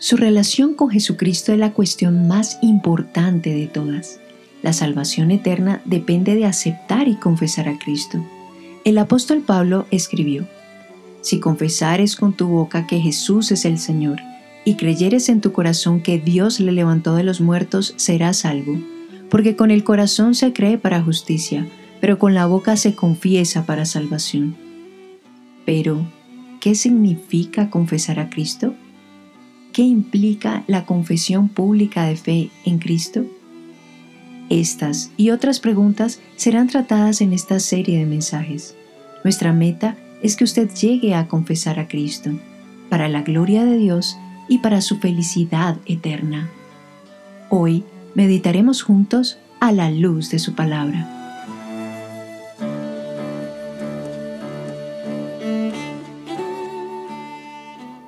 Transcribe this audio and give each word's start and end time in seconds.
Su 0.00 0.16
relación 0.16 0.72
con 0.72 0.88
Jesucristo 0.88 1.52
es 1.52 1.58
la 1.58 1.74
cuestión 1.74 2.26
más 2.26 2.58
importante 2.62 3.52
de 3.52 3.66
todas. 3.66 4.18
La 4.62 4.72
salvación 4.72 5.30
eterna 5.30 5.82
depende 5.84 6.34
de 6.36 6.46
aceptar 6.46 7.06
y 7.06 7.16
confesar 7.16 7.68
a 7.68 7.78
Cristo. 7.78 8.24
El 8.86 8.96
apóstol 8.96 9.42
Pablo 9.42 9.86
escribió, 9.90 10.48
Si 11.20 11.38
confesares 11.38 12.16
con 12.16 12.32
tu 12.32 12.48
boca 12.48 12.86
que 12.86 12.98
Jesús 12.98 13.52
es 13.52 13.66
el 13.66 13.78
Señor, 13.78 14.20
y 14.64 14.76
creyeres 14.76 15.28
en 15.28 15.42
tu 15.42 15.52
corazón 15.52 16.00
que 16.00 16.18
Dios 16.18 16.60
le 16.60 16.72
levantó 16.72 17.14
de 17.14 17.22
los 17.22 17.42
muertos, 17.42 17.92
serás 17.98 18.38
salvo, 18.38 18.80
porque 19.28 19.54
con 19.54 19.70
el 19.70 19.84
corazón 19.84 20.34
se 20.34 20.54
cree 20.54 20.78
para 20.78 21.02
justicia, 21.02 21.66
pero 22.00 22.18
con 22.18 22.32
la 22.32 22.46
boca 22.46 22.78
se 22.78 22.94
confiesa 22.94 23.66
para 23.66 23.84
salvación. 23.84 24.56
Pero, 25.66 26.06
¿qué 26.58 26.74
significa 26.74 27.68
confesar 27.68 28.18
a 28.18 28.30
Cristo? 28.30 28.74
¿Qué 29.72 29.82
implica 29.82 30.64
la 30.66 30.84
confesión 30.84 31.48
pública 31.48 32.04
de 32.04 32.16
fe 32.16 32.50
en 32.64 32.78
Cristo? 32.78 33.24
Estas 34.48 35.12
y 35.16 35.30
otras 35.30 35.60
preguntas 35.60 36.20
serán 36.34 36.66
tratadas 36.66 37.20
en 37.20 37.32
esta 37.32 37.60
serie 37.60 37.98
de 37.98 38.06
mensajes. 38.06 38.74
Nuestra 39.22 39.52
meta 39.52 39.96
es 40.22 40.34
que 40.34 40.44
usted 40.44 40.68
llegue 40.74 41.14
a 41.14 41.28
confesar 41.28 41.78
a 41.78 41.86
Cristo, 41.86 42.30
para 42.88 43.08
la 43.08 43.22
gloria 43.22 43.64
de 43.64 43.78
Dios 43.78 44.16
y 44.48 44.58
para 44.58 44.80
su 44.80 44.98
felicidad 44.98 45.76
eterna. 45.86 46.50
Hoy 47.48 47.84
meditaremos 48.16 48.82
juntos 48.82 49.38
a 49.60 49.70
la 49.70 49.90
luz 49.90 50.30
de 50.30 50.40
su 50.40 50.54
palabra. 50.54 51.19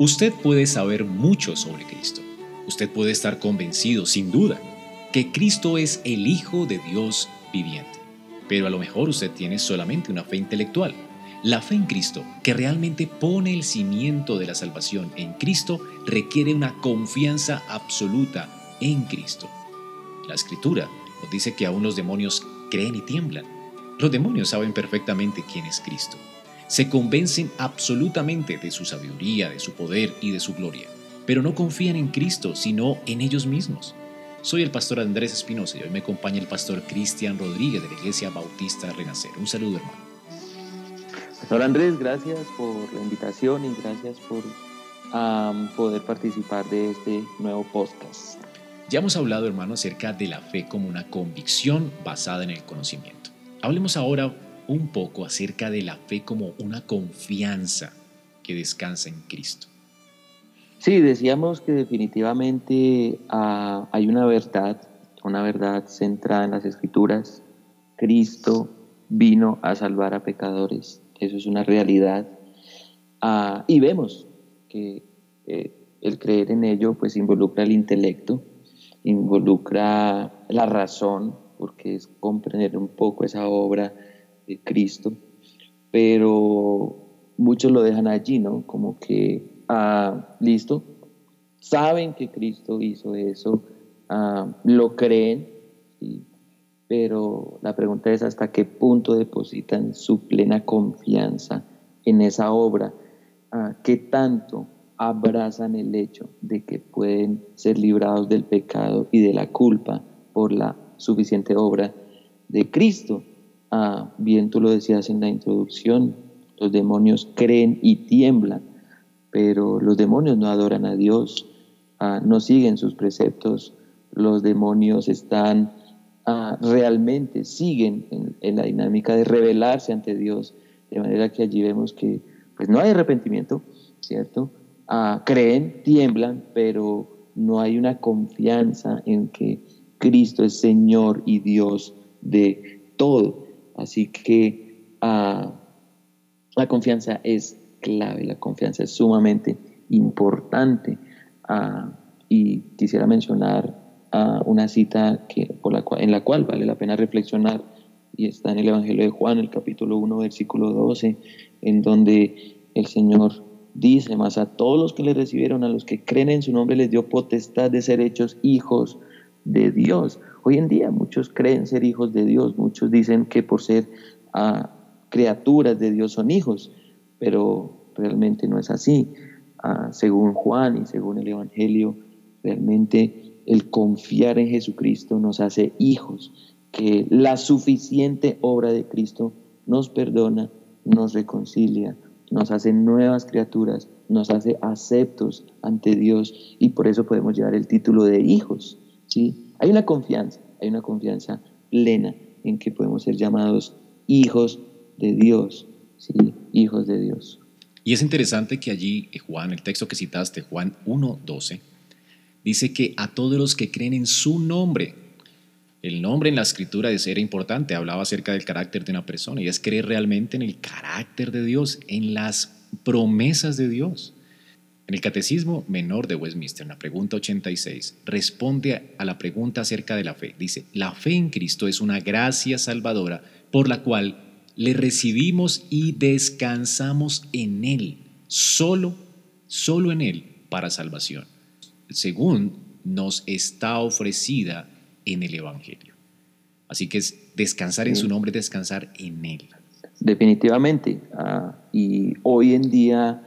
Usted 0.03 0.33
puede 0.33 0.67
saber 0.67 1.05
mucho 1.05 1.55
sobre 1.55 1.85
Cristo. 1.85 2.23
Usted 2.67 2.91
puede 2.91 3.13
estar 3.13 3.39
convencido, 3.39 4.05
sin 4.05 4.33
duda, 4.33 4.61
que 5.13 5.31
Cristo 5.31 5.79
es 5.79 6.01
el 6.05 6.27
Hijo 6.27 6.67
de 6.67 6.79
Dios 6.79 7.29
viviente. 7.53 8.01
Pero 8.49 8.67
a 8.67 8.71
lo 8.71 8.81
mejor 8.81 9.09
usted 9.09 9.31
tiene 9.31 9.61
solamente 9.61 10.11
una 10.11 10.25
fe 10.25 10.39
intelectual. 10.39 10.93
La 11.45 11.63
fe 11.63 11.77
en 11.77 11.87
Cristo, 11.87 12.25
que 12.43 12.53
realmente 12.53 13.07
pone 13.07 13.55
el 13.55 13.63
cimiento 13.63 14.39
de 14.39 14.47
la 14.47 14.57
salvación 14.57 15.13
en 15.15 15.35
Cristo, 15.35 15.79
requiere 16.05 16.53
una 16.53 16.75
confianza 16.81 17.63
absoluta 17.69 18.77
en 18.81 19.05
Cristo. 19.05 19.49
La 20.27 20.35
Escritura 20.35 20.91
nos 21.23 21.31
dice 21.31 21.55
que 21.55 21.65
aún 21.65 21.85
los 21.85 21.95
demonios 21.95 22.45
creen 22.73 22.97
y 22.97 23.03
tiemblan. 23.03 23.45
Los 24.01 24.11
demonios 24.11 24.49
saben 24.49 24.73
perfectamente 24.73 25.45
quién 25.49 25.65
es 25.67 25.79
Cristo 25.79 26.17
se 26.73 26.89
convencen 26.89 27.51
absolutamente 27.59 28.57
de 28.57 28.71
su 28.71 28.87
sabiduría, 28.87 29.51
de 29.51 29.61
su 29.61 29.75
poder 29.75 30.15
y 30.23 30.31
de 30.31 30.41
su 30.41 30.55
gloria, 30.55 30.89
pero 31.27 31.43
no 31.43 31.55
confían 31.55 31.97
en 31.97 32.09
Cristo, 32.09 32.57
sino 32.57 32.97
en 33.05 33.21
ellos 33.21 33.45
mismos. 33.45 33.95
Soy 34.41 34.63
el 34.63 34.71
pastor 34.71 34.99
Andrés 34.99 35.35
Espinosa 35.35 35.77
y 35.77 35.83
hoy 35.83 35.91
me 35.91 35.99
acompaña 35.99 36.39
el 36.39 36.47
pastor 36.47 36.81
Cristian 36.85 37.39
Rodríguez 37.39 37.83
de 37.83 37.89
la 37.89 38.01
Iglesia 38.01 38.31
Bautista 38.31 38.91
Renacer. 38.91 39.33
Un 39.39 39.47
saludo, 39.47 39.77
hermano. 39.77 39.99
Pastor 41.41 41.61
Andrés, 41.61 41.99
gracias 41.99 42.39
por 42.57 42.91
la 42.95 43.03
invitación 43.03 43.67
y 43.67 43.75
gracias 43.83 44.17
por 44.27 44.43
poder 45.77 46.01
participar 46.01 46.65
de 46.71 46.93
este 46.93 47.23
nuevo 47.39 47.67
podcast. 47.71 48.41
Ya 48.89 49.01
hemos 49.01 49.15
hablado, 49.17 49.47
hermano, 49.47 49.75
acerca 49.75 50.15
de 50.15 50.27
la 50.27 50.41
fe 50.41 50.67
como 50.67 50.89
una 50.89 51.07
convicción 51.11 51.93
basada 52.03 52.45
en 52.45 52.51
el 52.51 52.63
conocimiento. 52.63 53.29
Hablemos 53.61 53.99
ahora 53.99 54.35
un 54.73 54.89
poco 54.89 55.25
acerca 55.25 55.71
de 55.71 55.83
la 55.83 55.97
fe 55.97 56.23
como 56.23 56.53
una 56.59 56.87
confianza 56.87 57.93
que 58.43 58.55
descansa 58.55 59.09
en 59.09 59.23
Cristo. 59.29 59.69
Sí, 60.79 61.01
decíamos 61.01 61.61
que 61.61 61.73
definitivamente 61.73 63.21
ah, 63.29 63.89
hay 63.93 64.09
una 64.09 64.27
verdad, 64.27 64.81
una 65.23 65.43
verdad 65.43 65.87
centrada 65.87 66.45
en 66.45 66.51
las 66.51 66.65
escrituras. 66.65 67.43
Cristo 67.97 68.69
vino 69.09 69.59
a 69.63 69.77
salvar 69.77 70.15
a 70.15 70.25
pecadores, 70.25 71.03
eso 71.21 71.37
es 71.37 71.47
una 71.47 71.63
realidad. 71.63 72.27
Ah, 73.21 73.65
y 73.69 73.79
vemos 73.79 74.27
que 74.69 75.05
eh, 75.47 75.73
el 76.01 76.19
creer 76.19 76.51
en 76.51 76.65
ello 76.65 76.95
pues 76.95 77.17
involucra 77.17 77.63
el 77.63 77.71
intelecto, 77.71 78.43
involucra 79.05 80.33
la 80.49 80.67
razón, 80.67 81.37
porque 81.59 81.95
es 81.95 82.09
comprender 82.09 82.77
un 82.77 82.89
poco 82.89 83.25
esa 83.25 83.47
obra 83.47 83.95
de 84.47 84.61
Cristo, 84.61 85.13
pero 85.91 86.97
muchos 87.37 87.71
lo 87.73 87.83
dejan 87.83 88.07
allí, 88.07 88.39
¿no? 88.39 88.63
Como 88.67 88.99
que, 88.99 89.65
ah, 89.69 90.37
listo, 90.41 90.83
saben 91.61 92.15
que 92.15 92.31
Cristo 92.31 92.81
hizo 92.81 93.15
eso, 93.15 93.63
ah, 94.09 94.49
lo 94.65 94.97
creen, 94.97 95.49
pero 96.89 97.59
la 97.63 97.75
pregunta 97.75 98.13
es 98.13 98.23
hasta 98.23 98.53
qué 98.53 98.65
punto 98.65 99.15
depositan 99.15 99.95
su 99.95 100.27
plena 100.27 100.65
confianza 100.65 101.65
en 102.05 102.21
esa 102.21 102.53
obra, 102.53 102.93
ah, 103.51 103.77
qué 103.83 103.97
tanto 103.97 104.67
abrazan 104.97 105.75
el 105.75 105.95
hecho 105.95 106.29
de 106.43 106.65
que 106.65 106.79
pueden 106.79 107.45
ser 107.55 107.79
librados 107.79 108.29
del 108.29 108.45
pecado 108.45 109.09
y 109.11 109.21
de 109.21 109.35
la 109.35 109.49
culpa 109.49 110.03
por 110.33 110.53
la 110.53 110.77
suficiente 110.97 111.57
obra 111.57 111.93
de 112.49 112.71
Cristo. 112.71 113.25
Ah, 113.75 114.13
bien 114.19 114.51
tú 114.51 114.61
lo 114.61 114.71
decías 114.71 115.09
en 115.09 115.21
la 115.21 115.29
introducción, 115.31 116.15
los 116.59 116.73
demonios 116.73 117.27
creen 117.35 117.79
y 117.81 118.05
tiemblan, 118.05 118.61
pero 119.31 119.81
los 119.81 119.97
demonios 119.97 120.37
no 120.37 120.49
adoran 120.49 120.85
a 120.85 120.95
Dios, 120.95 121.47
ah, 121.99 122.21
no 122.23 122.39
siguen 122.39 122.77
sus 122.77 122.95
preceptos, 122.95 123.73
los 124.13 124.43
demonios 124.43 125.09
están 125.09 125.73
ah, 126.27 126.59
realmente, 126.61 127.47
siguen 127.47 128.05
en, 128.43 128.57
la 128.57 128.65
dinámica 128.65 129.17
de 129.17 129.25
rebelarse 129.25 129.95
ante 129.95 130.17
Dios, 130.17 130.55
de 130.91 131.01
manera 131.01 131.33
que 131.33 131.45
allí 131.45 131.63
vemos 131.63 131.95
que 131.95 132.21
pues 132.59 132.69
no 132.69 132.79
hay 132.79 132.91
arrepentimiento, 132.91 133.63
¿cierto? 134.01 134.51
creen, 135.25 135.83
tiemblan, 135.83 136.45
pero 136.53 137.09
no 137.35 137.59
hay 137.61 137.79
una 137.79 137.97
confianza 137.97 139.03
en 139.07 139.29
que 139.29 139.61
Cristo 139.97 140.45
es 140.45 140.61
Señor 140.61 141.23
y 141.25 141.39
Dios 141.39 141.95
de 142.21 142.83
todo. 142.97 143.52
Así 143.77 144.09
que 144.09 144.97
ah, 145.01 145.53
la 146.57 146.69
confianza 146.69 147.21
es 147.25 147.61
clave, 147.81 148.25
la 148.25 148.39
confianza 148.39 148.85
es 148.85 148.91
sumamente 148.91 149.57
importante. 149.91 150.99
Ah, 151.49 151.99
y 152.29 152.61
quisiera 152.77 153.07
mencionar 153.07 153.79
ah, 154.13 154.43
una 154.47 154.69
cita 154.69 155.27
en 155.37 156.11
la 156.11 156.25
cual 156.25 156.45
vale 156.45 156.67
la 156.67 156.79
pena 156.79 156.97
reflexionar 156.97 157.63
y 158.17 158.27
está 158.27 158.53
en 158.53 158.59
el 158.59 158.69
Evangelio 158.69 159.05
de 159.05 159.11
Juan, 159.11 159.39
el 159.39 159.51
capítulo 159.51 159.97
1, 159.99 160.19
versículo 160.19 160.71
12, 160.71 161.17
en 161.63 161.83
donde 161.83 162.69
el 162.75 162.87
Señor 162.87 163.45
dice, 163.75 164.17
más 164.17 164.39
a 164.39 164.57
todos 164.57 164.79
los 164.79 164.93
que 164.93 165.03
le 165.03 165.15
recibieron, 165.15 165.65
a 165.65 165.69
los 165.69 165.85
que 165.85 166.05
creen 166.05 166.29
en 166.29 166.43
su 166.43 166.53
nombre, 166.53 166.77
les 166.77 166.91
dio 166.91 167.09
potestad 167.09 167.71
de 167.71 167.81
ser 167.81 168.01
hechos 168.01 168.37
hijos 168.43 168.99
de 169.45 169.71
Dios. 169.71 170.21
Hoy 170.43 170.59
en 170.59 170.69
día 170.69 170.91
muchos 170.91 171.29
creen 171.29 171.67
ser 171.67 171.85
hijos 171.85 172.13
de 172.13 172.25
Dios, 172.25 172.57
muchos 172.59 172.91
dicen 172.91 173.27
que 173.27 173.43
por 173.43 173.63
ser 173.63 173.89
ah, 174.33 174.71
criaturas 175.09 175.79
de 175.79 175.91
Dios 175.91 176.13
son 176.13 176.31
hijos, 176.31 176.73
pero 177.19 177.91
realmente 177.95 178.49
no 178.49 178.59
es 178.59 178.71
así. 178.71 179.13
Ah, 179.59 179.91
según 179.93 180.35
Juan 180.35 180.83
y 180.83 180.87
según 180.87 181.19
el 181.19 181.29
Evangelio, 181.29 181.97
realmente 182.43 183.33
el 183.47 183.71
confiar 183.71 184.39
en 184.39 184.49
Jesucristo 184.49 185.19
nos 185.19 185.41
hace 185.41 185.73
hijos, 185.79 186.57
que 186.71 187.07
la 187.11 187.37
suficiente 187.37 188.39
obra 188.41 188.73
de 188.73 188.85
Cristo 188.85 189.33
nos 189.67 189.89
perdona, 189.89 190.51
nos 190.85 191.13
reconcilia, 191.13 191.97
nos 192.31 192.51
hace 192.51 192.73
nuevas 192.73 193.27
criaturas, 193.27 193.89
nos 194.09 194.31
hace 194.31 194.59
aceptos 194.63 195.47
ante 195.63 195.95
Dios 195.95 196.57
y 196.59 196.71
por 196.71 196.89
eso 196.89 197.05
podemos 197.05 197.37
llevar 197.37 197.55
el 197.55 197.67
título 197.67 198.05
de 198.05 198.21
hijos. 198.21 198.82
¿Sí? 199.13 199.53
Hay 199.59 199.71
una 199.71 199.85
confianza, 199.85 200.41
hay 200.61 200.69
una 200.69 200.83
confianza 200.83 201.43
plena 201.71 202.15
en 202.45 202.59
que 202.59 202.71
podemos 202.71 203.03
ser 203.03 203.17
llamados 203.17 203.77
hijos 204.07 204.59
de 204.99 205.13
Dios, 205.13 205.67
hijos 206.53 206.87
de 206.87 207.01
Dios. 207.01 207.39
Y 207.85 207.93
es 207.93 208.03
interesante 208.03 208.59
que 208.59 208.71
allí, 208.71 209.09
eh, 209.13 209.19
Juan, 209.19 209.53
el 209.53 209.63
texto 209.63 209.87
que 209.89 209.97
citaste, 209.97 210.41
Juan 210.43 210.77
1.12, 210.87 211.61
dice 212.45 212.73
que 212.73 212.95
a 212.97 213.09
todos 213.09 213.37
los 213.39 213.55
que 213.55 213.71
creen 213.71 213.93
en 213.93 214.07
su 214.07 214.39
nombre, 214.39 214.95
el 215.83 216.01
nombre 216.01 216.29
en 216.29 216.37
la 216.37 216.43
escritura 216.43 216.97
ser 216.99 217.19
importante, 217.19 217.75
hablaba 217.75 218.03
acerca 218.03 218.33
del 218.33 218.45
carácter 218.45 218.85
de 218.85 218.93
una 218.93 219.05
persona 219.05 219.43
y 219.43 219.49
es 219.49 219.59
creer 219.61 219.87
realmente 219.87 220.37
en 220.37 220.43
el 220.43 220.59
carácter 220.61 221.33
de 221.33 221.45
Dios, 221.45 221.81
en 221.89 222.15
las 222.15 222.69
promesas 222.85 223.57
de 223.57 223.69
Dios. 223.69 224.15
En 224.93 224.97
el 224.97 225.01
Catecismo 225.01 225.65
Menor 225.69 226.07
de 226.07 226.17
Westminster, 226.17 226.65
en 226.65 226.69
la 226.69 226.79
pregunta 226.79 227.17
86, 227.17 228.01
responde 228.05 228.91
a 228.99 229.07
la 229.07 229.17
pregunta 229.17 229.63
acerca 229.63 229.97
de 229.97 230.05
la 230.05 230.13
fe. 230.13 230.35
Dice, 230.39 230.67
la 230.75 230.93
fe 230.93 231.15
en 231.15 231.31
Cristo 231.31 231.67
es 231.67 231.81
una 231.81 231.99
gracia 232.01 232.59
salvadora 232.59 233.25
por 233.51 233.71
la 233.71 233.83
cual 233.83 234.23
le 234.55 234.75
recibimos 234.75 235.65
y 235.71 235.93
descansamos 235.93 237.27
en 237.33 237.65
Él, 237.65 238.01
solo, 238.27 238.95
solo 239.47 239.93
en 239.93 240.03
Él, 240.03 240.27
para 240.51 240.69
salvación. 240.69 241.25
según 241.89 242.59
nos 242.85 243.23
está 243.27 243.79
ofrecida 243.79 244.69
en 245.07 245.23
el 245.23 245.35
Evangelio. 245.35 245.95
Así 246.69 246.91
que 246.91 246.99
es 246.99 247.35
descansar 247.35 247.89
en 247.89 247.97
su 247.97 248.09
nombre, 248.09 248.31
descansar 248.31 248.93
en 248.99 249.25
Él. 249.25 249.49
Definitivamente. 250.01 251.01
Ah, 251.15 251.57
y 251.73 252.13
hoy 252.25 252.53
en 252.53 252.71
día 252.71 253.23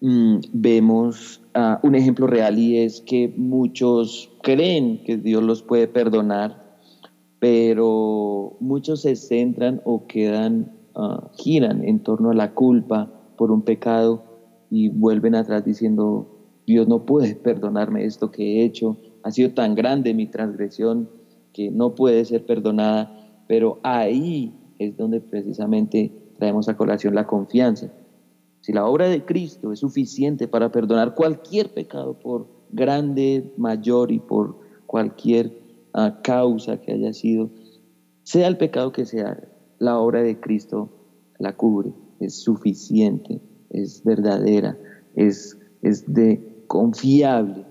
mm, 0.00 0.36
vemos 0.52 1.40
ah, 1.54 1.80
un 1.82 1.94
ejemplo 1.94 2.26
real 2.26 2.58
y 2.58 2.78
es 2.78 3.00
que 3.00 3.32
muchos 3.36 4.30
creen 4.42 5.02
que 5.04 5.16
Dios 5.16 5.42
los 5.42 5.62
puede 5.62 5.88
perdonar, 5.88 6.78
pero 7.38 8.56
muchos 8.60 9.02
se 9.02 9.16
centran 9.16 9.80
o 9.84 10.06
quedan, 10.06 10.72
ah, 10.94 11.30
giran 11.34 11.82
en 11.84 12.00
torno 12.00 12.30
a 12.30 12.34
la 12.34 12.54
culpa 12.54 13.10
por 13.36 13.50
un 13.50 13.62
pecado 13.62 14.24
y 14.70 14.88
vuelven 14.88 15.34
atrás 15.34 15.64
diciendo, 15.64 16.28
Dios 16.66 16.86
no 16.88 17.04
puede 17.04 17.34
perdonarme 17.48 18.04
esto 18.04 18.30
que 18.30 18.60
he 18.60 18.64
hecho, 18.64 18.96
ha 19.22 19.30
sido 19.30 19.50
tan 19.50 19.74
grande 19.74 20.14
mi 20.14 20.26
transgresión 20.26 21.08
que 21.52 21.70
no 21.70 21.94
puede 21.94 22.24
ser 22.24 22.46
perdonada, 22.46 23.42
pero 23.48 23.80
ahí 23.82 24.54
es 24.78 24.96
donde 24.96 25.20
precisamente 25.20 26.12
traemos 26.38 26.68
a 26.68 26.76
colación 26.76 27.14
la 27.14 27.26
confianza. 27.26 27.92
La 28.72 28.86
obra 28.86 29.08
de 29.08 29.24
Cristo 29.24 29.72
es 29.72 29.80
suficiente 29.80 30.48
para 30.48 30.70
perdonar 30.70 31.14
cualquier 31.14 31.72
pecado, 31.72 32.18
por 32.18 32.46
grande, 32.70 33.52
mayor 33.56 34.12
y 34.12 34.18
por 34.18 34.58
cualquier 34.86 35.52
ah, 35.92 36.20
causa 36.22 36.80
que 36.80 36.92
haya 36.92 37.12
sido, 37.12 37.50
sea 38.22 38.48
el 38.48 38.56
pecado 38.56 38.92
que 38.92 39.06
sea, 39.06 39.42
la 39.78 39.98
obra 39.98 40.22
de 40.22 40.38
Cristo 40.38 40.88
la 41.38 41.56
cubre, 41.56 41.92
es 42.20 42.42
suficiente, 42.42 43.40
es 43.70 44.04
verdadera, 44.04 44.76
es, 45.16 45.58
es 45.82 46.12
de 46.12 46.64
confiable. 46.66 47.64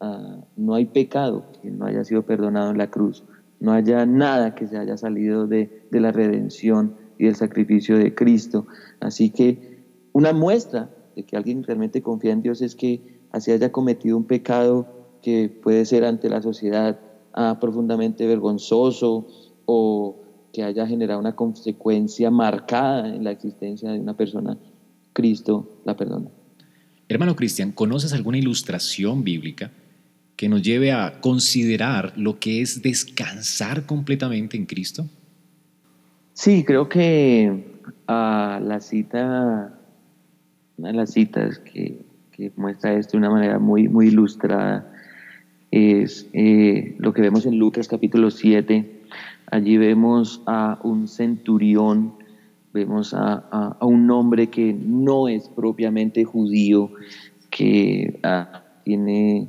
Ah, 0.00 0.44
no 0.56 0.74
hay 0.74 0.86
pecado 0.86 1.44
que 1.62 1.70
no 1.70 1.86
haya 1.86 2.04
sido 2.04 2.22
perdonado 2.22 2.72
en 2.72 2.78
la 2.78 2.90
cruz 2.90 3.24
no 3.62 3.72
haya 3.72 4.04
nada 4.06 4.56
que 4.56 4.66
se 4.66 4.76
haya 4.76 4.96
salido 4.96 5.46
de, 5.46 5.86
la 5.92 6.10
redención 6.10 6.96
y 7.16 7.26
del 7.26 7.36
sacrificio 7.36 7.96
de 7.96 8.12
Cristo. 8.12 8.66
Así 8.98 9.30
que 9.30 9.71
una 10.12 10.32
muestra 10.32 10.90
de 11.16 11.24
que 11.24 11.36
alguien 11.36 11.62
realmente 11.62 12.02
confía 12.02 12.32
en 12.32 12.42
Dios 12.42 12.62
es 12.62 12.74
que 12.74 13.20
así 13.30 13.50
haya 13.50 13.72
cometido 13.72 14.16
un 14.16 14.24
pecado 14.24 14.86
que 15.22 15.48
puede 15.48 15.84
ser 15.84 16.04
ante 16.04 16.28
la 16.28 16.42
sociedad 16.42 16.98
ah, 17.34 17.58
profundamente 17.60 18.26
vergonzoso 18.26 19.26
o 19.66 20.16
que 20.52 20.62
haya 20.62 20.86
generado 20.86 21.18
una 21.18 21.34
consecuencia 21.34 22.30
marcada 22.30 23.08
en 23.08 23.24
la 23.24 23.30
existencia 23.30 23.90
de 23.90 24.00
una 24.00 24.16
persona, 24.16 24.58
Cristo 25.12 25.80
la 25.84 25.96
perdona. 25.96 26.28
Hermano 27.08 27.36
Cristian, 27.36 27.72
¿conoces 27.72 28.12
alguna 28.12 28.38
ilustración 28.38 29.24
bíblica 29.24 29.70
que 30.36 30.48
nos 30.48 30.62
lleve 30.62 30.92
a 30.92 31.20
considerar 31.20 32.12
lo 32.16 32.38
que 32.38 32.62
es 32.62 32.82
descansar 32.82 33.86
completamente 33.86 34.56
en 34.56 34.66
Cristo? 34.66 35.06
Sí, 36.32 36.64
creo 36.64 36.88
que 36.88 37.80
a 38.06 38.60
la 38.62 38.80
cita, 38.80 39.78
una 40.76 40.88
de 40.88 40.94
las 40.94 41.12
citas 41.12 41.58
que, 41.58 42.04
muestra 42.56 42.94
esto 42.94 43.12
de 43.12 43.18
una 43.18 43.30
manera 43.30 43.58
muy, 43.60 43.88
ilustrada 44.04 44.92
es 45.70 46.28
eh, 46.32 46.96
lo 46.98 47.12
que 47.12 47.22
vemos 47.22 47.46
en 47.46 47.56
Lucas 47.56 47.86
capítulo 47.86 48.32
7. 48.32 49.02
Allí 49.50 49.76
vemos 49.76 50.42
a 50.46 50.80
un 50.82 51.06
centurión, 51.06 52.14
vemos 52.72 53.14
a, 53.14 53.76
un 53.80 54.10
hombre 54.10 54.48
que 54.48 54.72
no 54.74 55.28
es 55.28 55.48
propiamente 55.48 56.24
judío, 56.24 56.90
que 57.50 58.18
ah, 58.24 58.64
tiene 58.84 59.48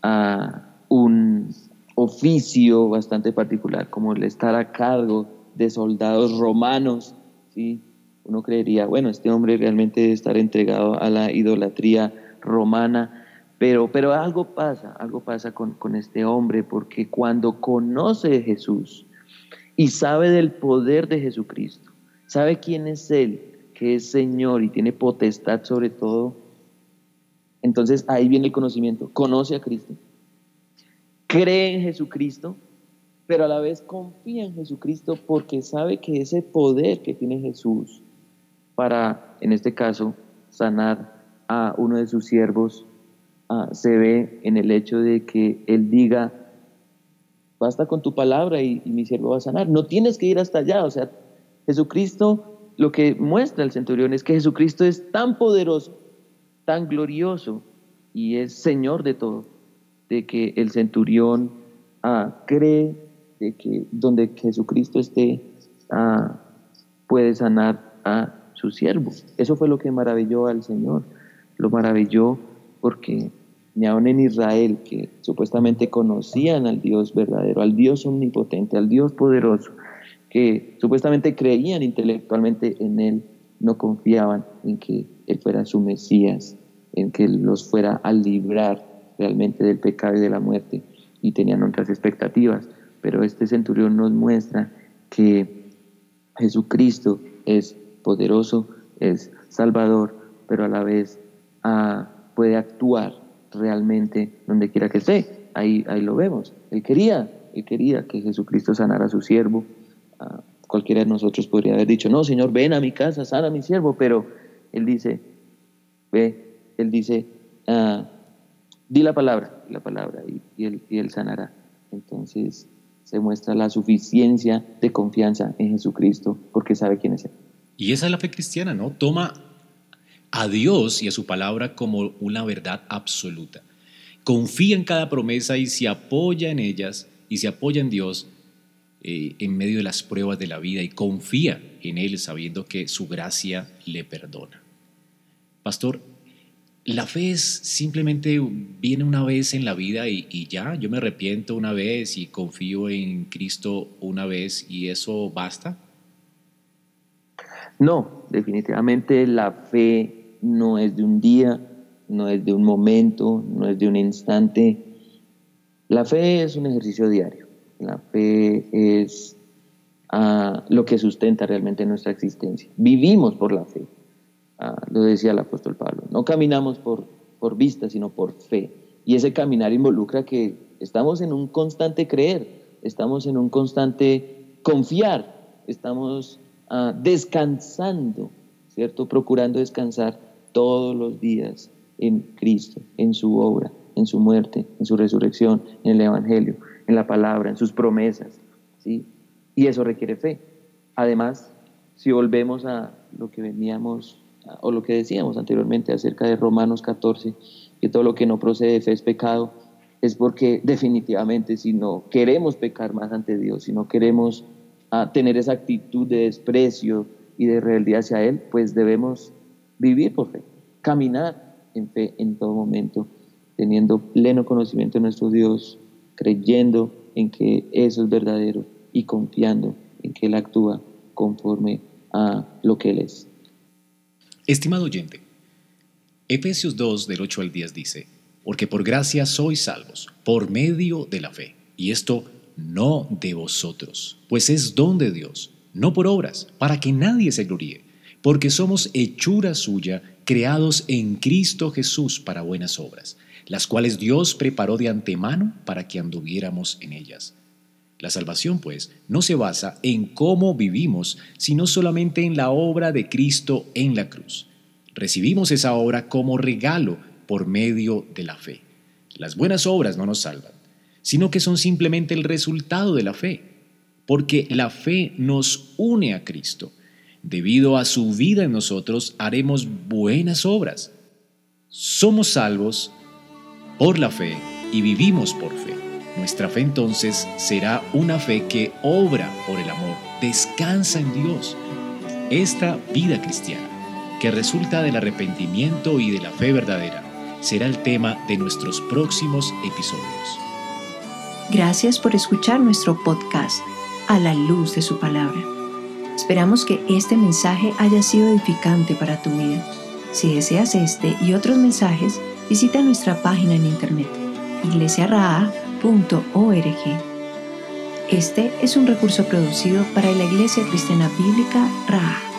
a 0.00 0.62
un 0.88 1.54
oficio 1.94 2.88
bastante 2.88 3.32
particular, 3.32 3.90
como 3.90 4.14
el 4.14 4.22
estar 4.22 4.54
a 4.54 4.72
cargo 4.72 5.26
de 5.54 5.68
soldados 5.68 6.38
romanos, 6.38 7.14
¿sí? 7.54 7.80
Uno 8.24 8.42
creería, 8.42 8.86
bueno, 8.86 9.08
este 9.08 9.30
hombre 9.30 9.56
realmente 9.56 10.00
debe 10.00 10.12
estar 10.12 10.36
entregado 10.36 11.00
a 11.00 11.10
la 11.10 11.32
idolatría 11.32 12.12
romana, 12.40 13.24
pero, 13.58 13.90
pero 13.90 14.12
algo 14.12 14.54
pasa, 14.54 14.92
algo 14.92 15.20
pasa 15.20 15.52
con, 15.52 15.72
con 15.74 15.96
este 15.96 16.24
hombre, 16.24 16.62
porque 16.62 17.08
cuando 17.08 17.60
conoce 17.60 18.38
a 18.38 18.42
Jesús 18.42 19.06
y 19.76 19.88
sabe 19.88 20.30
del 20.30 20.52
poder 20.52 21.08
de 21.08 21.20
Jesucristo, 21.20 21.90
sabe 22.26 22.60
quién 22.60 22.86
es 22.86 23.10
Él, 23.10 23.70
que 23.74 23.96
es 23.96 24.10
Señor 24.10 24.62
y 24.62 24.68
tiene 24.68 24.92
potestad 24.92 25.64
sobre 25.64 25.90
todo, 25.90 26.36
entonces 27.62 28.04
ahí 28.08 28.28
viene 28.28 28.46
el 28.46 28.52
conocimiento. 28.52 29.10
Conoce 29.12 29.56
a 29.56 29.60
Cristo, 29.60 29.94
cree 31.26 31.74
en 31.74 31.82
Jesucristo, 31.82 32.56
pero 33.26 33.44
a 33.44 33.48
la 33.48 33.60
vez 33.60 33.82
confía 33.82 34.44
en 34.44 34.54
Jesucristo 34.54 35.16
porque 35.26 35.62
sabe 35.62 35.98
que 35.98 36.20
ese 36.20 36.42
poder 36.42 37.02
que 37.02 37.14
tiene 37.14 37.40
Jesús 37.40 38.01
para, 38.82 39.36
en 39.40 39.52
este 39.52 39.74
caso, 39.74 40.16
sanar 40.48 41.22
a 41.46 41.72
uno 41.78 41.98
de 41.98 42.08
sus 42.08 42.26
siervos, 42.26 42.84
ah, 43.48 43.68
se 43.70 43.96
ve 43.96 44.40
en 44.42 44.56
el 44.56 44.72
hecho 44.72 44.98
de 44.98 45.24
que 45.24 45.62
Él 45.68 45.88
diga, 45.88 46.32
basta 47.60 47.86
con 47.86 48.02
tu 48.02 48.12
palabra 48.16 48.60
y, 48.60 48.82
y 48.84 48.90
mi 48.90 49.06
siervo 49.06 49.30
va 49.30 49.36
a 49.36 49.40
sanar. 49.40 49.68
No 49.68 49.86
tienes 49.86 50.18
que 50.18 50.26
ir 50.26 50.40
hasta 50.40 50.58
allá. 50.58 50.84
O 50.84 50.90
sea, 50.90 51.12
Jesucristo, 51.64 52.72
lo 52.76 52.90
que 52.90 53.14
muestra 53.14 53.62
el 53.62 53.70
centurión 53.70 54.14
es 54.14 54.24
que 54.24 54.32
Jesucristo 54.32 54.84
es 54.84 55.12
tan 55.12 55.38
poderoso 55.38 55.96
tan 56.64 56.88
glorioso 56.88 57.62
y 58.12 58.38
es 58.38 58.52
Señor 58.52 59.04
de 59.04 59.14
todo, 59.14 59.44
de 60.08 60.26
que 60.26 60.54
el 60.56 60.72
centurión 60.72 61.52
ah, 62.02 62.42
cree 62.48 62.96
de 63.38 63.54
que 63.54 63.86
donde 63.92 64.32
Jesucristo 64.34 64.98
esté 64.98 65.40
ah, 65.88 66.40
puede 67.06 67.32
sanar 67.32 67.92
a 68.04 68.41
su 68.62 68.70
siervo. 68.70 69.10
Eso 69.36 69.56
fue 69.56 69.68
lo 69.68 69.76
que 69.76 69.90
maravilló 69.90 70.46
al 70.46 70.62
Señor, 70.62 71.02
lo 71.58 71.68
maravilló 71.68 72.38
porque 72.80 73.30
ni 73.74 73.86
aún 73.86 74.06
en 74.06 74.20
Israel, 74.20 74.78
que 74.84 75.08
supuestamente 75.22 75.90
conocían 75.90 76.66
al 76.66 76.80
Dios 76.80 77.14
verdadero, 77.14 77.60
al 77.62 77.74
Dios 77.74 78.06
omnipotente, 78.06 78.76
al 78.76 78.88
Dios 78.88 79.12
poderoso, 79.12 79.72
que 80.30 80.76
supuestamente 80.80 81.34
creían 81.34 81.82
intelectualmente 81.82 82.76
en 82.80 83.00
Él, 83.00 83.24
no 83.60 83.78
confiaban 83.78 84.44
en 84.62 84.78
que 84.78 85.06
Él 85.26 85.38
fuera 85.42 85.64
su 85.64 85.80
Mesías, 85.80 86.56
en 86.92 87.10
que 87.10 87.26
los 87.28 87.68
fuera 87.68 88.00
a 88.04 88.12
librar 88.12 88.86
realmente 89.18 89.64
del 89.64 89.78
pecado 89.78 90.16
y 90.16 90.20
de 90.20 90.30
la 90.30 90.40
muerte, 90.40 90.82
y 91.20 91.32
tenían 91.32 91.62
otras 91.62 91.88
expectativas. 91.88 92.68
Pero 93.00 93.24
este 93.24 93.46
centurión 93.46 93.96
nos 93.96 94.12
muestra 94.12 94.70
que 95.08 95.70
Jesucristo 96.36 97.20
es 97.46 97.76
poderoso, 98.02 98.68
es 99.00 99.30
salvador, 99.48 100.14
pero 100.48 100.64
a 100.64 100.68
la 100.68 100.82
vez 100.84 101.18
ah, 101.62 102.08
puede 102.34 102.56
actuar 102.56 103.14
realmente 103.50 104.42
donde 104.46 104.70
quiera 104.70 104.88
que 104.88 104.98
esté. 104.98 105.50
Ahí, 105.54 105.84
ahí 105.88 106.00
lo 106.00 106.14
vemos. 106.14 106.54
Él 106.70 106.82
quería, 106.82 107.30
él 107.54 107.64
quería 107.64 108.06
que 108.06 108.22
Jesucristo 108.22 108.74
sanara 108.74 109.06
a 109.06 109.08
su 109.08 109.20
siervo. 109.20 109.64
Ah, 110.18 110.42
cualquiera 110.66 111.02
de 111.02 111.06
nosotros 111.06 111.46
podría 111.46 111.74
haber 111.74 111.86
dicho, 111.86 112.08
no, 112.08 112.24
Señor, 112.24 112.52
ven 112.52 112.72
a 112.72 112.80
mi 112.80 112.92
casa, 112.92 113.24
sana 113.24 113.48
a 113.48 113.50
mi 113.50 113.62
siervo, 113.62 113.96
pero 113.98 114.26
Él 114.72 114.86
dice, 114.86 115.20
ve, 116.10 116.72
Él 116.78 116.90
dice, 116.90 117.26
ah, 117.66 118.08
di 118.88 119.02
la 119.02 119.12
palabra, 119.12 119.64
la 119.68 119.80
palabra, 119.80 120.22
y, 120.56 120.64
él, 120.64 120.82
y 120.88 120.98
Él 120.98 121.10
sanará. 121.10 121.52
Entonces 121.90 122.68
se 123.04 123.20
muestra 123.20 123.54
la 123.54 123.68
suficiencia 123.68 124.64
de 124.80 124.92
confianza 124.92 125.54
en 125.58 125.70
Jesucristo 125.70 126.38
porque 126.52 126.74
sabe 126.74 126.98
quién 126.98 127.12
es 127.14 127.26
Él. 127.26 127.32
Y 127.76 127.92
esa 127.92 128.06
es 128.06 128.12
la 128.12 128.18
fe 128.18 128.30
cristiana, 128.30 128.74
¿no? 128.74 128.90
Toma 128.90 129.34
a 130.30 130.48
Dios 130.48 131.02
y 131.02 131.08
a 131.08 131.12
su 131.12 131.26
palabra 131.26 131.74
como 131.74 132.14
una 132.20 132.44
verdad 132.44 132.84
absoluta. 132.88 133.62
Confía 134.24 134.76
en 134.76 134.84
cada 134.84 135.08
promesa 135.08 135.58
y 135.58 135.66
se 135.66 135.88
apoya 135.88 136.50
en 136.50 136.58
ellas 136.58 137.08
y 137.28 137.38
se 137.38 137.48
apoya 137.48 137.80
en 137.80 137.90
Dios 137.90 138.28
eh, 139.02 139.34
en 139.38 139.56
medio 139.56 139.78
de 139.78 139.82
las 139.82 140.02
pruebas 140.02 140.38
de 140.38 140.46
la 140.46 140.58
vida 140.58 140.82
y 140.82 140.88
confía 140.88 141.60
en 141.82 141.98
Él 141.98 142.18
sabiendo 142.18 142.64
que 142.64 142.88
su 142.88 143.08
gracia 143.08 143.68
le 143.84 144.04
perdona. 144.04 144.62
Pastor, 145.62 146.00
la 146.84 147.06
fe 147.06 147.32
es 147.32 147.42
simplemente 147.42 148.40
viene 148.40 149.04
una 149.04 149.24
vez 149.24 149.54
en 149.54 149.64
la 149.64 149.74
vida 149.74 150.08
y, 150.08 150.26
y, 150.30 150.46
ya, 150.46 150.76
yo 150.76 150.88
me 150.88 150.96
arrepiento 150.96 151.54
una 151.54 151.72
vez 151.72 152.16
y 152.16 152.26
confío 152.26 152.88
en 152.88 153.26
Cristo 153.26 153.96
una 154.00 154.24
vez 154.24 154.66
y 154.68 154.88
eso 154.88 155.30
basta. 155.30 155.78
No, 157.78 158.24
definitivamente 158.30 159.26
la 159.26 159.52
fe 159.52 160.38
no 160.42 160.78
es 160.78 160.96
de 160.96 161.04
un 161.04 161.20
día, 161.20 161.60
no 162.08 162.28
es 162.28 162.44
de 162.44 162.52
un 162.52 162.64
momento, 162.64 163.42
no 163.46 163.68
es 163.68 163.78
de 163.78 163.88
un 163.88 163.96
instante. 163.96 164.84
La 165.88 166.04
fe 166.04 166.42
es 166.42 166.56
un 166.56 166.66
ejercicio 166.66 167.08
diario. 167.08 167.46
La 167.78 167.98
fe 167.98 168.68
es 168.72 169.36
ah, 170.10 170.64
lo 170.68 170.84
que 170.84 170.98
sustenta 170.98 171.46
realmente 171.46 171.86
nuestra 171.86 172.12
existencia. 172.12 172.70
Vivimos 172.76 173.34
por 173.34 173.52
la 173.52 173.64
fe, 173.64 173.86
ah, 174.58 174.80
lo 174.90 175.02
decía 175.02 175.32
el 175.32 175.38
apóstol 175.38 175.76
Pablo. 175.76 176.04
No 176.10 176.24
caminamos 176.24 176.78
por, 176.78 177.06
por 177.38 177.56
vista, 177.56 177.88
sino 177.90 178.10
por 178.10 178.32
fe. 178.32 178.70
Y 179.04 179.16
ese 179.16 179.32
caminar 179.32 179.72
involucra 179.72 180.24
que 180.24 180.56
estamos 180.80 181.20
en 181.20 181.32
un 181.32 181.48
constante 181.48 182.06
creer, 182.06 182.78
estamos 182.82 183.26
en 183.26 183.36
un 183.36 183.48
constante 183.48 184.58
confiar, 184.62 185.62
estamos 185.66 186.40
ah, 186.72 186.92
descansando, 187.00 188.30
¿cierto? 188.68 189.06
Procurando 189.06 189.60
descansar 189.60 190.18
todos 190.50 190.96
los 190.96 191.20
días 191.20 191.70
en 191.98 192.22
Cristo, 192.34 192.80
en 192.96 193.14
su 193.14 193.38
obra, 193.38 193.70
en 193.94 194.06
su 194.06 194.18
muerte, 194.18 194.66
en 194.80 194.86
su 194.86 194.96
resurrección, 194.96 195.62
en 195.84 195.92
el 195.92 196.00
Evangelio, 196.00 196.56
en 196.88 196.96
la 196.96 197.06
palabra, 197.06 197.50
en 197.50 197.56
sus 197.56 197.72
promesas, 197.72 198.40
¿sí? 198.78 199.06
Y 199.54 199.66
eso 199.66 199.84
requiere 199.84 200.16
fe. 200.16 200.40
Además, 200.96 201.52
si 201.94 202.10
volvemos 202.10 202.64
a 202.64 202.94
lo 203.16 203.30
que 203.30 203.42
veníamos 203.42 204.22
o 204.60 204.72
lo 204.72 204.82
que 204.82 204.94
decíamos 204.94 205.36
anteriormente 205.36 205.92
acerca 205.92 206.26
de 206.26 206.36
Romanos 206.36 206.82
14, 206.82 207.34
que 207.80 207.88
todo 207.88 208.02
lo 208.02 208.14
que 208.14 208.26
no 208.26 208.38
procede 208.38 208.72
de 208.72 208.80
fe 208.80 208.92
es 208.92 209.02
pecado, 209.02 209.52
es 210.00 210.16
porque 210.16 210.60
definitivamente 210.64 211.56
si 211.56 211.72
no 211.72 212.04
queremos 212.10 212.56
pecar 212.56 212.92
más 212.92 213.12
ante 213.12 213.38
Dios, 213.38 213.64
si 213.64 213.72
no 213.72 213.86
queremos 213.86 214.44
ah, 214.92 215.10
tener 215.12 215.36
esa 215.36 215.52
actitud 215.52 216.06
de 216.06 216.18
desprecio 216.18 217.06
y 217.36 217.46
de 217.46 217.60
rebeldía 217.60 217.98
hacia 217.98 218.22
Él, 218.22 218.40
pues 218.50 218.74
debemos 218.74 219.32
vivir 219.78 220.14
por 220.14 220.30
fe, 220.30 220.42
caminar 220.82 221.56
en 221.74 221.90
fe 221.90 222.14
en 222.18 222.36
todo 222.36 222.54
momento, 222.54 223.08
teniendo 223.56 223.98
pleno 223.98 224.44
conocimiento 224.44 224.98
de 224.98 225.02
nuestro 225.02 225.30
Dios, 225.30 225.78
creyendo 226.14 226.92
en 227.14 227.30
que 227.30 227.64
eso 227.72 228.04
es 228.04 228.08
verdadero 228.08 228.64
y 228.92 229.04
confiando 229.04 229.74
en 230.02 230.12
que 230.12 230.26
Él 230.26 230.34
actúa 230.34 230.82
conforme 231.14 231.80
a 232.12 232.46
lo 232.62 232.78
que 232.78 232.90
Él 232.90 232.98
es. 232.98 233.26
Estimado 234.46 234.84
oyente, 234.84 235.20
Efesios 236.28 236.76
2 236.76 237.06
del 237.06 237.22
8 237.22 237.40
al 237.40 237.52
10 237.52 237.74
dice, 237.74 238.06
porque 238.44 238.66
por 238.66 238.82
gracia 238.84 239.24
sois 239.24 239.62
salvos, 239.62 240.08
por 240.24 240.50
medio 240.50 241.06
de 241.06 241.20
la 241.20 241.30
fe, 241.30 241.54
y 241.76 241.90
esto 241.90 242.24
no 242.56 243.08
de 243.20 243.34
vosotros, 243.34 244.18
pues 244.28 244.50
es 244.50 244.74
don 244.74 244.98
de 244.98 245.10
Dios, 245.10 245.50
no 245.74 245.92
por 245.92 246.06
obras, 246.06 246.48
para 246.58 246.80
que 246.80 246.92
nadie 246.92 247.32
se 247.32 247.44
gloríe, 247.44 247.84
porque 248.20 248.50
somos 248.50 248.90
hechura 248.94 249.54
suya, 249.54 250.02
creados 250.24 250.84
en 250.88 251.16
Cristo 251.16 251.70
Jesús 251.70 252.20
para 252.20 252.42
buenas 252.42 252.78
obras, 252.78 253.16
las 253.46 253.66
cuales 253.66 253.98
Dios 253.98 254.34
preparó 254.34 254.76
de 254.76 254.88
antemano 254.88 255.54
para 255.64 255.88
que 255.88 255.98
anduviéramos 255.98 256.78
en 256.80 256.92
ellas. 256.92 257.34
La 257.98 258.10
salvación, 258.10 258.58
pues, 258.58 258.90
no 259.06 259.22
se 259.22 259.36
basa 259.36 259.78
en 259.82 260.06
cómo 260.06 260.56
vivimos, 260.56 261.18
sino 261.38 261.68
solamente 261.68 262.24
en 262.24 262.36
la 262.36 262.50
obra 262.50 262.90
de 262.90 263.08
Cristo 263.08 263.70
en 263.74 263.94
la 263.94 264.08
cruz. 264.08 264.48
Recibimos 264.94 265.52
esa 265.52 265.74
obra 265.74 266.08
como 266.08 266.36
regalo 266.36 266.98
por 267.26 267.46
medio 267.46 268.04
de 268.14 268.24
la 268.24 268.36
fe. 268.36 268.62
Las 269.14 269.36
buenas 269.36 269.66
obras 269.66 269.96
no 269.96 270.04
nos 270.04 270.20
salvan, 270.20 270.52
sino 271.02 271.30
que 271.30 271.40
son 271.40 271.58
simplemente 271.58 272.14
el 272.14 272.24
resultado 272.24 272.94
de 272.94 273.02
la 273.02 273.12
fe, 273.12 273.42
porque 274.06 274.46
la 274.50 274.70
fe 274.70 275.12
nos 275.18 275.74
une 275.76 276.14
a 276.14 276.24
Cristo. 276.24 276.72
Debido 277.22 277.76
a 277.76 277.84
su 277.84 278.12
vida 278.14 278.44
en 278.44 278.52
nosotros 278.52 279.14
haremos 279.18 279.68
buenas 279.88 280.46
obras. 280.46 280.92
Somos 281.68 282.28
salvos 282.28 282.92
por 283.78 283.98
la 283.98 284.10
fe 284.10 284.36
y 284.72 284.80
vivimos 284.80 285.34
por 285.34 285.52
fe. 285.52 285.74
Nuestra 286.16 286.48
fe 286.48 286.60
entonces 286.60 287.26
será 287.38 287.82
una 287.92 288.18
fe 288.18 288.46
que 288.46 288.72
obra 288.82 289.32
por 289.46 289.58
el 289.58 289.70
amor, 289.70 289.96
descansa 290.20 291.00
en 291.00 291.12
Dios. 291.14 291.56
Esta 292.30 292.78
vida 292.92 293.20
cristiana, 293.22 294.18
que 294.20 294.30
resulta 294.30 294.82
del 294.82 294.96
arrepentimiento 294.96 296.00
y 296.00 296.10
de 296.10 296.20
la 296.20 296.30
fe 296.30 296.52
verdadera, 296.52 297.02
será 297.40 297.66
el 297.66 297.82
tema 297.82 298.18
de 298.28 298.36
nuestros 298.36 298.80
próximos 298.82 299.52
episodios. 299.64 300.51
Gracias 301.50 301.98
por 301.98 302.14
escuchar 302.14 302.60
nuestro 302.60 302.96
podcast 303.02 303.60
a 304.08 304.18
la 304.18 304.34
luz 304.34 304.74
de 304.74 304.82
su 304.82 304.98
palabra. 304.98 305.40
Esperamos 306.14 306.64
que 306.64 306.84
este 306.88 307.16
mensaje 307.16 307.72
haya 307.78 308.02
sido 308.02 308.28
edificante 308.28 308.94
para 308.94 309.22
tu 309.22 309.30
vida. 309.30 309.66
Si 310.12 310.34
deseas 310.34 310.74
este 310.74 311.16
y 311.20 311.34
otros 311.34 311.56
mensajes, 311.56 312.20
visita 312.48 312.80
nuestra 312.82 313.22
página 313.22 313.54
en 313.54 313.66
internet, 313.66 314.08
iglesiaraa.com 314.64 315.62
este 318.12 318.52
es 318.60 318.76
un 318.76 318.86
recurso 318.86 319.24
producido 319.24 319.84
para 319.94 320.12
la 320.12 320.24
Iglesia 320.24 320.62
Cristiana 320.68 321.10
Bíblica 321.18 321.66
Ra. 321.88 322.31